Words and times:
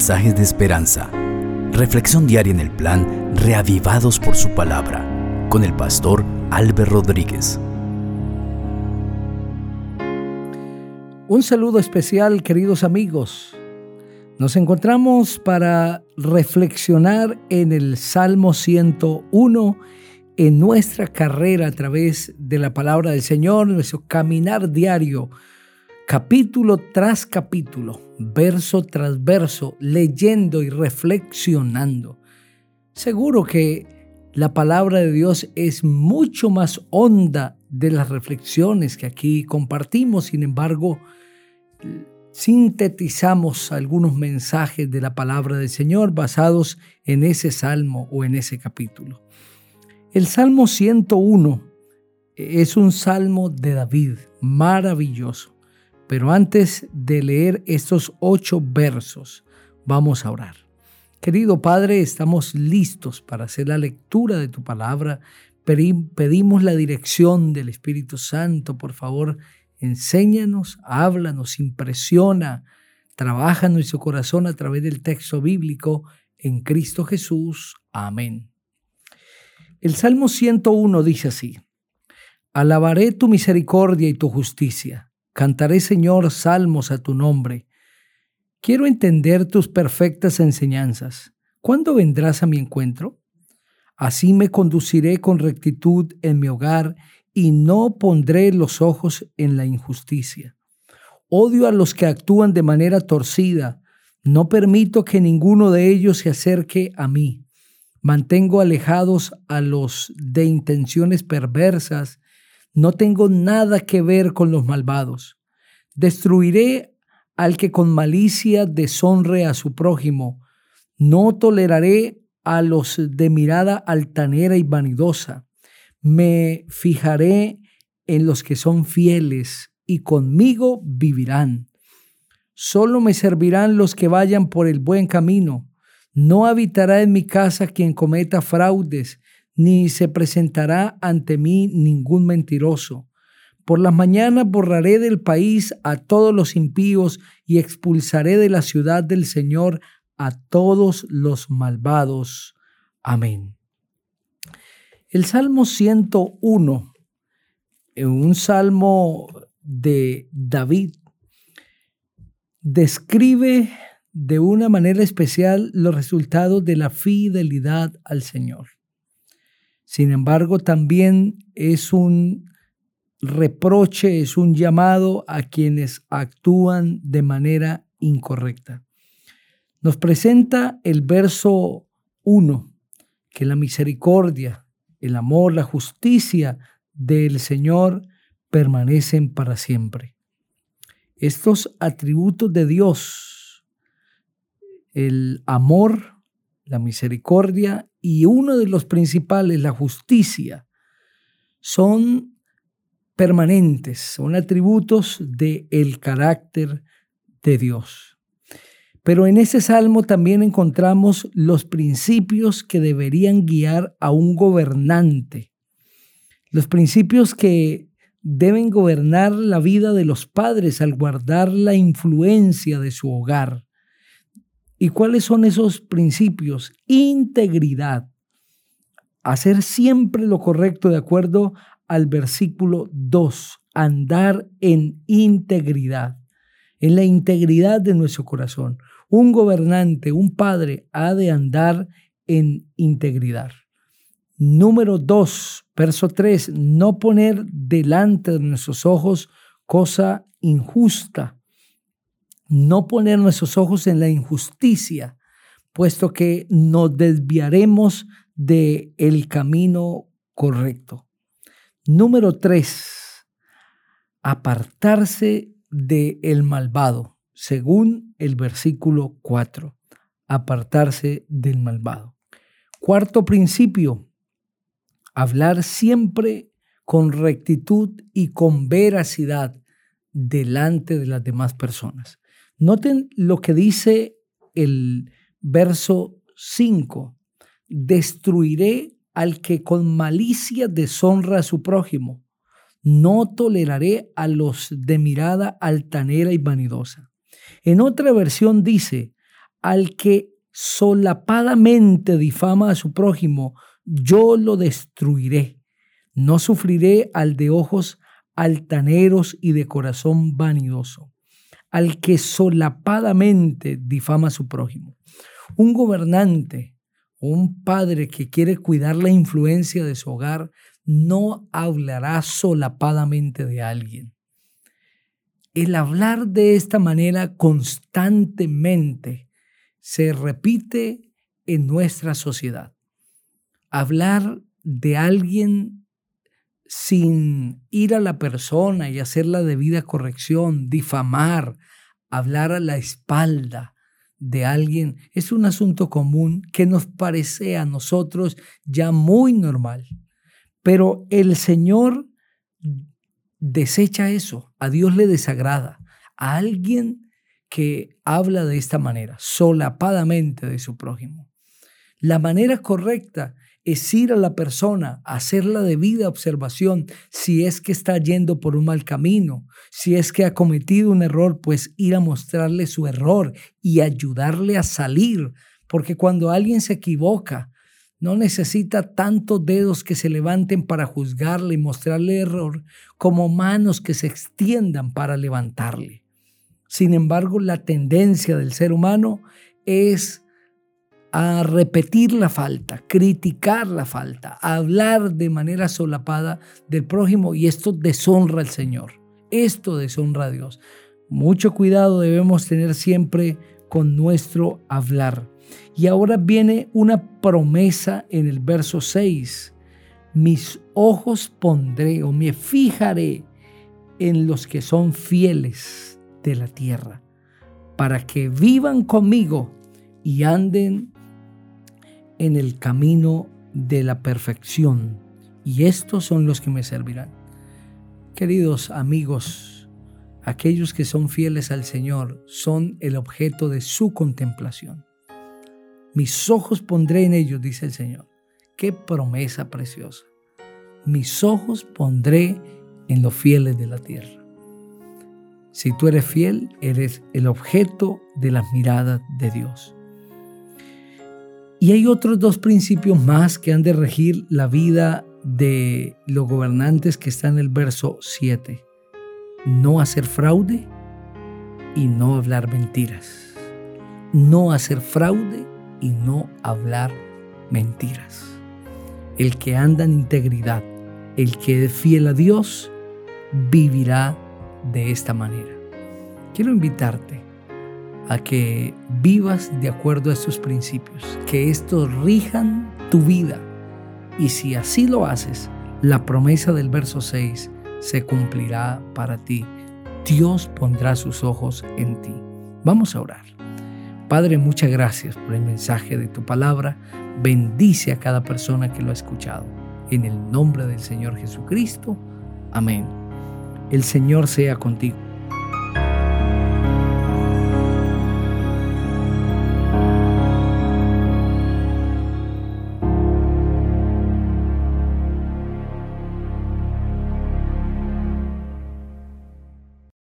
mensajes 0.00 0.34
de 0.34 0.42
esperanza. 0.42 1.10
Reflexión 1.72 2.26
diaria 2.26 2.54
en 2.54 2.60
el 2.60 2.70
plan 2.70 3.34
Reavivados 3.36 4.18
por 4.18 4.34
su 4.34 4.48
palabra 4.54 5.06
con 5.50 5.62
el 5.62 5.74
pastor 5.76 6.24
Álvaro 6.50 6.86
Rodríguez. 6.86 7.60
Un 11.28 11.42
saludo 11.42 11.78
especial, 11.78 12.42
queridos 12.42 12.82
amigos. 12.82 13.54
Nos 14.38 14.56
encontramos 14.56 15.38
para 15.38 16.02
reflexionar 16.16 17.38
en 17.50 17.70
el 17.70 17.98
Salmo 17.98 18.54
101 18.54 19.76
en 20.38 20.58
nuestra 20.58 21.08
carrera 21.08 21.66
a 21.66 21.72
través 21.72 22.32
de 22.38 22.58
la 22.58 22.72
palabra 22.72 23.10
del 23.10 23.20
Señor, 23.20 23.68
nuestro 23.68 24.02
caminar 24.08 24.72
diario, 24.72 25.28
capítulo 26.10 26.78
tras 26.92 27.24
capítulo, 27.24 28.00
verso 28.18 28.82
tras 28.82 29.22
verso, 29.22 29.76
leyendo 29.78 30.60
y 30.60 30.68
reflexionando. 30.68 32.18
Seguro 32.94 33.44
que 33.44 33.86
la 34.32 34.52
palabra 34.52 34.98
de 34.98 35.12
Dios 35.12 35.48
es 35.54 35.84
mucho 35.84 36.50
más 36.50 36.80
honda 36.90 37.56
de 37.68 37.92
las 37.92 38.08
reflexiones 38.08 38.96
que 38.96 39.06
aquí 39.06 39.44
compartimos, 39.44 40.24
sin 40.24 40.42
embargo, 40.42 40.98
sintetizamos 42.32 43.70
algunos 43.70 44.12
mensajes 44.12 44.90
de 44.90 45.00
la 45.00 45.14
palabra 45.14 45.58
del 45.58 45.68
Señor 45.68 46.10
basados 46.10 46.78
en 47.04 47.22
ese 47.22 47.52
salmo 47.52 48.08
o 48.10 48.24
en 48.24 48.34
ese 48.34 48.58
capítulo. 48.58 49.22
El 50.12 50.26
Salmo 50.26 50.66
101 50.66 51.62
es 52.34 52.76
un 52.76 52.90
salmo 52.90 53.48
de 53.48 53.74
David, 53.74 54.18
maravilloso. 54.40 55.59
Pero 56.10 56.32
antes 56.32 56.88
de 56.92 57.22
leer 57.22 57.62
estos 57.68 58.12
ocho 58.18 58.60
versos, 58.60 59.44
vamos 59.84 60.26
a 60.26 60.32
orar. 60.32 60.56
Querido 61.20 61.62
Padre, 61.62 62.00
estamos 62.00 62.52
listos 62.52 63.22
para 63.22 63.44
hacer 63.44 63.68
la 63.68 63.78
lectura 63.78 64.36
de 64.38 64.48
tu 64.48 64.64
palabra. 64.64 65.20
Pedimos 65.64 66.64
la 66.64 66.74
dirección 66.74 67.52
del 67.52 67.68
Espíritu 67.68 68.18
Santo. 68.18 68.76
Por 68.76 68.92
favor, 68.92 69.38
enséñanos, 69.78 70.80
háblanos, 70.82 71.60
impresiona, 71.60 72.64
trabaja 73.14 73.68
en 73.68 73.74
nuestro 73.74 74.00
corazón 74.00 74.48
a 74.48 74.54
través 74.54 74.82
del 74.82 75.02
texto 75.02 75.40
bíblico 75.40 76.02
en 76.38 76.62
Cristo 76.62 77.04
Jesús. 77.04 77.76
Amén. 77.92 78.50
El 79.80 79.94
Salmo 79.94 80.28
101 80.28 81.04
dice 81.04 81.28
así, 81.28 81.60
Alabaré 82.52 83.12
tu 83.12 83.28
misericordia 83.28 84.08
y 84.08 84.14
tu 84.14 84.28
justicia, 84.28 85.09
cantaré 85.40 85.80
Señor 85.80 86.30
salmos 86.30 86.90
a 86.90 86.98
tu 86.98 87.14
nombre. 87.14 87.66
Quiero 88.60 88.84
entender 88.84 89.46
tus 89.46 89.68
perfectas 89.68 90.38
enseñanzas. 90.38 91.32
¿Cuándo 91.62 91.94
vendrás 91.94 92.42
a 92.42 92.46
mi 92.46 92.58
encuentro? 92.58 93.18
Así 93.96 94.34
me 94.34 94.50
conduciré 94.50 95.16
con 95.16 95.38
rectitud 95.38 96.12
en 96.20 96.40
mi 96.40 96.48
hogar 96.48 96.94
y 97.32 97.52
no 97.52 97.96
pondré 97.98 98.52
los 98.52 98.82
ojos 98.82 99.28
en 99.38 99.56
la 99.56 99.64
injusticia. 99.64 100.58
Odio 101.30 101.66
a 101.66 101.72
los 101.72 101.94
que 101.94 102.04
actúan 102.04 102.52
de 102.52 102.62
manera 102.62 103.00
torcida. 103.00 103.80
No 104.22 104.50
permito 104.50 105.06
que 105.06 105.22
ninguno 105.22 105.70
de 105.70 105.88
ellos 105.88 106.18
se 106.18 106.28
acerque 106.28 106.92
a 106.98 107.08
mí. 107.08 107.46
Mantengo 108.02 108.60
alejados 108.60 109.32
a 109.48 109.62
los 109.62 110.12
de 110.18 110.44
intenciones 110.44 111.22
perversas. 111.22 112.20
No 112.72 112.92
tengo 112.92 113.28
nada 113.28 113.80
que 113.80 114.02
ver 114.02 114.32
con 114.32 114.50
los 114.50 114.64
malvados. 114.64 115.38
Destruiré 115.94 116.96
al 117.36 117.56
que 117.56 117.70
con 117.70 117.90
malicia 117.90 118.66
deshonre 118.66 119.46
a 119.46 119.54
su 119.54 119.74
prójimo. 119.74 120.40
No 120.96 121.36
toleraré 121.36 122.22
a 122.44 122.62
los 122.62 122.96
de 122.98 123.30
mirada 123.30 123.76
altanera 123.76 124.56
y 124.56 124.62
vanidosa. 124.62 125.46
Me 126.00 126.64
fijaré 126.68 127.60
en 128.06 128.26
los 128.26 128.42
que 128.42 128.56
son 128.56 128.84
fieles 128.84 129.72
y 129.86 130.00
conmigo 130.00 130.80
vivirán. 130.84 131.68
Solo 132.54 133.00
me 133.00 133.14
servirán 133.14 133.76
los 133.76 133.94
que 133.94 134.08
vayan 134.08 134.48
por 134.48 134.68
el 134.68 134.80
buen 134.80 135.06
camino 135.06 135.70
no 136.12 136.46
habitará 136.46 137.02
en 137.02 137.12
mi 137.12 137.26
casa 137.26 137.66
quien 137.68 137.92
cometa 137.92 138.40
fraudes, 138.42 139.20
ni 139.60 139.90
se 139.90 140.08
presentará 140.08 140.96
ante 141.02 141.36
mí 141.36 141.68
ningún 141.68 142.24
mentiroso. 142.24 143.06
Por 143.66 143.78
las 143.78 143.92
mañanas 143.92 144.46
borraré 144.46 144.98
del 144.98 145.20
país 145.20 145.74
a 145.84 145.98
todos 145.98 146.34
los 146.34 146.56
impíos 146.56 147.20
y 147.44 147.58
expulsaré 147.58 148.38
de 148.38 148.48
la 148.48 148.62
ciudad 148.62 149.04
del 149.04 149.26
Señor 149.26 149.80
a 150.16 150.30
todos 150.48 151.06
los 151.10 151.50
malvados. 151.50 152.54
Amén. 153.02 153.54
El 155.10 155.26
Salmo 155.26 155.66
101, 155.66 156.92
un 157.96 158.34
salmo 158.34 159.26
de 159.60 160.26
David, 160.32 160.94
describe 162.62 163.68
de 164.12 164.38
una 164.38 164.70
manera 164.70 165.02
especial 165.02 165.70
los 165.74 165.94
resultados 165.94 166.64
de 166.64 166.76
la 166.76 166.88
fidelidad 166.88 167.92
al 168.04 168.22
Señor. 168.22 168.79
Sin 169.90 170.12
embargo, 170.12 170.60
también 170.60 171.40
es 171.56 171.92
un 171.92 172.48
reproche, 173.20 174.20
es 174.20 174.36
un 174.36 174.54
llamado 174.54 175.24
a 175.26 175.42
quienes 175.42 176.06
actúan 176.10 177.00
de 177.02 177.22
manera 177.22 177.84
incorrecta. 177.98 178.84
Nos 179.80 179.96
presenta 179.96 180.78
el 180.84 181.00
verso 181.00 181.88
1, 182.22 182.72
que 183.30 183.44
la 183.44 183.56
misericordia, 183.56 184.64
el 185.00 185.16
amor, 185.16 185.54
la 185.54 185.64
justicia 185.64 186.56
del 186.92 187.40
Señor 187.40 188.02
permanecen 188.48 189.34
para 189.34 189.56
siempre. 189.56 190.14
Estos 191.16 191.74
atributos 191.80 192.52
de 192.52 192.64
Dios 192.64 193.64
el 194.92 195.42
amor, 195.46 196.14
la 196.64 196.78
misericordia 196.78 197.89
y 198.00 198.24
uno 198.24 198.56
de 198.56 198.66
los 198.66 198.84
principales, 198.84 199.60
la 199.60 199.72
justicia, 199.72 200.66
son 201.60 202.36
permanentes, 203.14 203.98
son 203.98 204.34
atributos 204.34 205.18
del 205.20 205.68
el 205.70 206.00
carácter 206.00 206.82
de 207.42 207.58
Dios. 207.58 208.18
Pero 209.02 209.26
en 209.26 209.36
ese 209.36 209.60
salmo 209.60 210.02
también 210.02 210.42
encontramos 210.42 211.28
los 211.32 211.64
principios 211.64 212.62
que 212.62 212.80
deberían 212.80 213.46
guiar 213.46 213.96
a 214.00 214.10
un 214.10 214.36
gobernante, 214.36 215.52
los 216.50 216.66
principios 216.66 217.34
que 217.34 217.90
deben 218.22 218.70
gobernar 218.70 219.32
la 219.32 219.58
vida 219.58 219.92
de 219.92 220.04
los 220.04 220.26
padres 220.26 220.80
al 220.80 220.94
guardar 220.94 221.50
la 221.50 221.74
influencia 221.74 222.78
de 222.78 222.90
su 222.90 223.10
hogar. 223.10 223.64
¿Y 224.82 224.88
cuáles 224.88 225.24
son 225.24 225.44
esos 225.44 225.82
principios? 225.82 226.72
Integridad. 226.86 228.08
Hacer 229.22 229.62
siempre 229.62 230.26
lo 230.26 230.40
correcto 230.40 230.88
de 230.88 230.96
acuerdo 230.96 231.52
al 231.86 232.06
versículo 232.06 232.88
2. 232.90 233.58
Andar 233.74 234.48
en 234.60 235.02
integridad. 235.06 236.16
En 236.78 236.96
la 236.96 237.04
integridad 237.04 237.82
de 237.82 237.92
nuestro 237.92 238.24
corazón. 238.24 238.78
Un 239.10 239.32
gobernante, 239.32 240.12
un 240.12 240.34
padre 240.34 240.88
ha 240.92 241.14
de 241.14 241.30
andar 241.30 241.86
en 242.26 242.66
integridad. 242.76 243.50
Número 244.38 244.96
2, 244.96 245.64
verso 245.76 246.08
3. 246.08 246.54
No 246.54 246.98
poner 246.98 247.44
delante 247.52 248.30
de 248.30 248.40
nuestros 248.40 248.86
ojos 248.86 249.28
cosa 249.66 250.24
injusta 250.40 251.39
no 252.50 252.88
poner 252.88 253.18
nuestros 253.18 253.56
ojos 253.56 253.86
en 253.86 254.00
la 254.00 254.08
injusticia, 254.08 255.16
puesto 255.72 256.12
que 256.12 256.46
nos 256.50 256.96
desviaremos 256.96 258.06
del 258.34 258.92
el 258.98 259.28
camino 259.28 260.08
correcto. 260.34 261.06
Número 261.86 262.38
tres, 262.38 263.24
apartarse 264.22 265.54
del 265.70 266.18
el 266.22 266.42
malvado, 266.42 267.16
según 267.32 268.16
el 268.18 268.34
versículo 268.34 269.16
4. 269.22 269.76
Apartarse 270.26 271.24
del 271.28 271.58
malvado. 271.58 272.16
Cuarto 272.80 273.24
principio, 273.24 274.08
hablar 275.14 275.62
siempre 275.62 276.52
con 276.84 277.12
rectitud 277.12 277.90
y 278.12 278.32
con 278.32 278.68
veracidad 278.68 279.56
delante 280.12 280.98
de 280.98 281.06
las 281.06 281.22
demás 281.22 281.54
personas. 281.54 282.19
Noten 282.60 283.08
lo 283.16 283.38
que 283.38 283.54
dice 283.54 284.16
el 284.54 285.10
verso 285.40 286.16
5. 286.36 287.16
Destruiré 287.68 288.98
al 289.14 289.40
que 289.40 289.62
con 289.62 289.96
malicia 289.96 290.68
deshonra 290.68 291.38
a 291.38 291.42
su 291.42 291.62
prójimo. 291.62 292.22
No 292.82 293.34
toleraré 293.34 294.12
a 294.14 294.28
los 294.28 294.68
de 294.70 294.98
mirada 294.98 295.56
altanera 295.60 296.32
y 296.34 296.38
vanidosa. 296.38 297.10
En 297.62 297.80
otra 297.80 298.12
versión 298.12 298.62
dice, 298.62 299.14
al 299.62 299.96
que 299.96 300.28
solapadamente 300.52 302.18
difama 302.18 302.70
a 302.70 302.74
su 302.74 302.92
prójimo, 302.92 303.54
yo 303.86 304.36
lo 304.36 304.58
destruiré. 304.58 305.62
No 306.12 306.38
sufriré 306.38 307.10
al 307.14 307.36
de 307.36 307.48
ojos 307.48 307.98
altaneros 308.34 309.38
y 309.40 309.52
de 309.52 309.66
corazón 309.66 310.36
vanidoso, 310.36 311.10
al 311.70 312.00
que 312.00 312.18
solapadamente 312.18 313.78
difama 313.80 314.28
a 314.28 314.32
su 314.32 314.48
prójimo. 314.48 314.96
Un 315.56 315.72
gobernante, 315.72 316.76
un 317.20 317.62
padre 317.62 318.08
que 318.08 318.28
quiere 318.28 318.56
cuidar 318.56 318.96
la 318.96 319.10
influencia 319.10 319.84
de 319.84 319.94
su 319.94 320.10
hogar, 320.10 320.50
no 320.84 321.48
hablará 321.52 322.22
solapadamente 322.22 323.46
de 323.46 323.62
alguien. 323.62 324.14
El 325.54 325.74
hablar 325.74 326.28
de 326.28 326.54
esta 326.54 326.78
manera 326.78 327.36
constantemente 327.36 329.28
se 329.80 330.12
repite 330.12 331.12
en 331.46 331.66
nuestra 331.66 332.14
sociedad. 332.14 332.74
Hablar 333.70 334.42
de 334.62 334.96
alguien 334.96 335.79
sin 336.72 337.66
ir 337.70 337.96
a 337.96 338.00
la 338.00 338.16
persona 338.20 338.90
y 338.90 339.00
hacer 339.00 339.26
la 339.26 339.42
debida 339.42 339.82
corrección, 339.82 340.70
difamar, 340.70 341.56
hablar 342.10 342.52
a 342.52 342.60
la 342.60 342.76
espalda 342.76 343.74
de 344.18 344.44
alguien, 344.44 344.98
es 345.10 345.32
un 345.32 345.46
asunto 345.46 345.90
común 345.90 346.42
que 346.52 346.66
nos 346.66 346.86
parece 346.86 347.56
a 347.56 347.64
nosotros 347.64 348.36
ya 348.64 348.92
muy 348.92 349.32
normal. 349.32 349.84
Pero 350.62 351.06
el 351.10 351.34
Señor 351.34 352.06
desecha 353.40 354.10
eso, 354.10 354.54
a 354.60 354.70
Dios 354.70 354.94
le 354.94 355.08
desagrada. 355.08 355.80
A 356.16 356.36
alguien 356.36 357.10
que 357.48 357.98
habla 358.04 358.44
de 358.44 358.58
esta 358.58 358.78
manera, 358.78 359.16
solapadamente 359.18 360.46
de 360.46 360.60
su 360.60 360.76
prójimo. 360.76 361.28
La 361.98 362.20
manera 362.20 362.58
correcta 362.58 363.34
es 363.72 363.92
ir 363.94 364.12
a 364.12 364.16
la 364.16 364.34
persona, 364.34 365.00
hacer 365.04 365.44
la 365.44 365.62
debida 365.62 366.08
observación 366.08 366.86
si 367.10 367.44
es 367.44 367.60
que 367.60 367.72
está 367.72 367.98
yendo 367.98 368.40
por 368.40 368.56
un 368.56 368.64
mal 368.64 368.84
camino, 368.84 369.46
si 369.70 369.96
es 369.96 370.12
que 370.12 370.24
ha 370.24 370.34
cometido 370.34 370.90
un 370.90 371.02
error, 371.02 371.40
pues 371.40 371.74
ir 371.76 371.94
a 371.94 372.00
mostrarle 372.00 372.66
su 372.66 372.86
error 372.86 373.32
y 373.60 373.80
ayudarle 373.80 374.58
a 374.58 374.62
salir, 374.62 375.32
porque 375.66 375.96
cuando 375.96 376.30
alguien 376.30 376.60
se 376.60 376.74
equivoca, 376.74 377.50
no 378.00 378.16
necesita 378.16 378.94
tantos 378.94 379.44
dedos 379.44 379.84
que 379.84 379.94
se 379.94 380.08
levanten 380.08 380.62
para 380.62 380.86
juzgarle 380.86 381.54
y 381.54 381.58
mostrarle 381.58 382.20
error 382.20 382.64
como 382.96 383.28
manos 383.28 383.80
que 383.80 383.92
se 383.92 384.06
extiendan 384.06 384.92
para 384.92 385.18
levantarle. 385.18 386.02
Sin 386.66 386.94
embargo, 386.94 387.40
la 387.40 387.64
tendencia 387.64 388.38
del 388.38 388.52
ser 388.52 388.72
humano 388.72 389.22
es 389.66 390.24
a 391.12 391.42
repetir 391.42 392.12
la 392.12 392.28
falta, 392.28 392.82
criticar 392.86 393.66
la 393.66 393.84
falta, 393.84 394.38
hablar 394.40 395.14
de 395.14 395.30
manera 395.30 395.68
solapada 395.68 396.40
del 396.68 396.84
prójimo 396.84 397.34
y 397.34 397.46
esto 397.46 397.72
deshonra 397.72 398.40
al 398.40 398.48
Señor. 398.48 398.92
Esto 399.30 399.76
deshonra 399.76 400.26
a 400.26 400.30
Dios. 400.30 400.60
Mucho 401.08 401.52
cuidado 401.52 402.00
debemos 402.00 402.46
tener 402.46 402.74
siempre 402.74 403.38
con 403.68 403.96
nuestro 403.96 404.60
hablar. 404.68 405.28
Y 405.76 405.86
ahora 405.86 406.16
viene 406.16 406.68
una 406.72 407.20
promesa 407.20 408.06
en 408.10 408.26
el 408.28 408.40
verso 408.40 408.80
6. 408.80 409.54
Mis 410.14 410.60
ojos 410.74 411.32
pondré 411.38 412.02
o 412.02 412.12
me 412.12 412.32
fijaré 412.32 413.24
en 413.98 414.26
los 414.26 414.46
que 414.46 414.62
son 414.62 414.92
fieles 414.92 416.00
de 416.22 416.34
la 416.34 416.48
tierra, 416.48 417.02
para 417.76 418.06
que 418.06 418.28
vivan 418.28 418.82
conmigo 418.82 419.52
y 420.02 420.22
anden 420.24 420.92
en 422.20 422.36
el 422.36 422.58
camino 422.58 423.26
de 423.54 423.82
la 423.82 424.02
perfección. 424.02 424.98
Y 425.42 425.64
estos 425.64 426.04
son 426.04 426.26
los 426.26 426.42
que 426.42 426.50
me 426.50 426.62
servirán. 426.62 427.08
Queridos 428.14 428.70
amigos, 428.70 429.70
aquellos 430.22 430.74
que 430.74 430.84
son 430.84 431.08
fieles 431.08 431.50
al 431.50 431.64
Señor 431.64 432.22
son 432.26 432.76
el 432.80 432.96
objeto 432.96 433.48
de 433.48 433.62
su 433.62 433.94
contemplación. 433.94 434.84
Mis 435.94 436.28
ojos 436.28 436.60
pondré 436.60 437.04
en 437.04 437.14
ellos, 437.14 437.40
dice 437.40 437.64
el 437.64 437.72
Señor. 437.72 438.06
Qué 438.54 438.74
promesa 438.74 439.48
preciosa. 439.48 440.04
Mis 440.84 441.24
ojos 441.24 441.64
pondré 441.64 442.38
en 442.88 443.00
los 443.00 443.14
fieles 443.14 443.56
de 443.56 443.66
la 443.66 443.78
tierra. 443.78 444.22
Si 445.52 445.74
tú 445.78 445.88
eres 445.88 446.04
fiel, 446.04 446.50
eres 446.60 447.02
el 447.14 447.26
objeto 447.26 448.02
de 448.16 448.30
las 448.30 448.44
miradas 448.52 449.00
de 449.18 449.30
Dios. 449.30 449.74
Y 451.62 451.72
hay 451.72 451.86
otros 451.86 452.18
dos 452.18 452.38
principios 452.38 452.98
más 452.98 453.38
que 453.38 453.52
han 453.52 453.62
de 453.62 453.74
regir 453.74 454.24
la 454.30 454.46
vida 454.46 455.04
de 455.22 455.94
los 456.06 456.26
gobernantes 456.26 456.96
que 456.96 457.10
están 457.10 457.34
en 457.34 457.40
el 457.40 457.48
verso 457.50 457.98
7. 458.00 458.64
No 459.44 459.78
hacer 459.78 460.06
fraude 460.06 460.66
y 461.76 461.86
no 461.86 462.16
hablar 462.16 462.50
mentiras. 462.50 463.34
No 464.14 464.52
hacer 464.52 464.80
fraude 464.80 465.46
y 465.82 465.90
no 465.90 466.30
hablar 466.42 466.92
mentiras. 467.50 468.24
El 469.18 469.36
que 469.36 469.54
anda 469.54 469.84
en 469.84 469.92
integridad, 469.92 470.64
el 471.18 471.36
que 471.36 471.66
es 471.66 471.72
fiel 471.72 472.06
a 472.06 472.14
Dios, 472.14 472.70
vivirá 473.50 474.16
de 474.72 474.90
esta 474.90 475.12
manera. 475.12 475.54
Quiero 476.32 476.52
invitarte 476.52 477.29
a 478.10 478.18
que 478.18 478.74
vivas 479.00 479.52
de 479.60 479.68
acuerdo 479.68 480.10
a 480.10 480.12
estos 480.12 480.36
principios, 480.36 481.16
que 481.26 481.48
estos 481.48 481.94
rijan 482.02 482.68
tu 482.90 482.98
vida. 483.00 483.38
Y 484.18 484.30
si 484.30 484.56
así 484.56 484.88
lo 484.88 485.06
haces, 485.06 485.48
la 485.80 486.04
promesa 486.04 486.52
del 486.52 486.68
verso 486.68 487.00
6 487.00 487.50
se 487.78 488.04
cumplirá 488.04 488.82
para 488.96 489.16
ti. 489.18 489.46
Dios 490.04 490.50
pondrá 490.56 490.96
sus 490.96 491.22
ojos 491.22 491.64
en 491.78 492.02
ti. 492.02 492.12
Vamos 492.64 492.96
a 492.96 493.00
orar. 493.00 493.22
Padre, 494.08 494.38
muchas 494.38 494.70
gracias 494.70 495.14
por 495.14 495.34
el 495.34 495.42
mensaje 495.42 495.96
de 495.96 496.08
tu 496.08 496.26
palabra. 496.26 496.76
Bendice 497.22 497.92
a 497.92 498.00
cada 498.00 498.24
persona 498.24 498.72
que 498.72 498.82
lo 498.82 498.90
ha 498.90 498.94
escuchado. 498.94 499.46
En 499.92 500.04
el 500.04 500.32
nombre 500.32 500.66
del 500.66 500.80
Señor 500.80 501.16
Jesucristo. 501.16 501.96
Amén. 502.50 502.86
El 503.70 503.84
Señor 503.84 504.26
sea 504.26 504.56
contigo. 504.56 505.09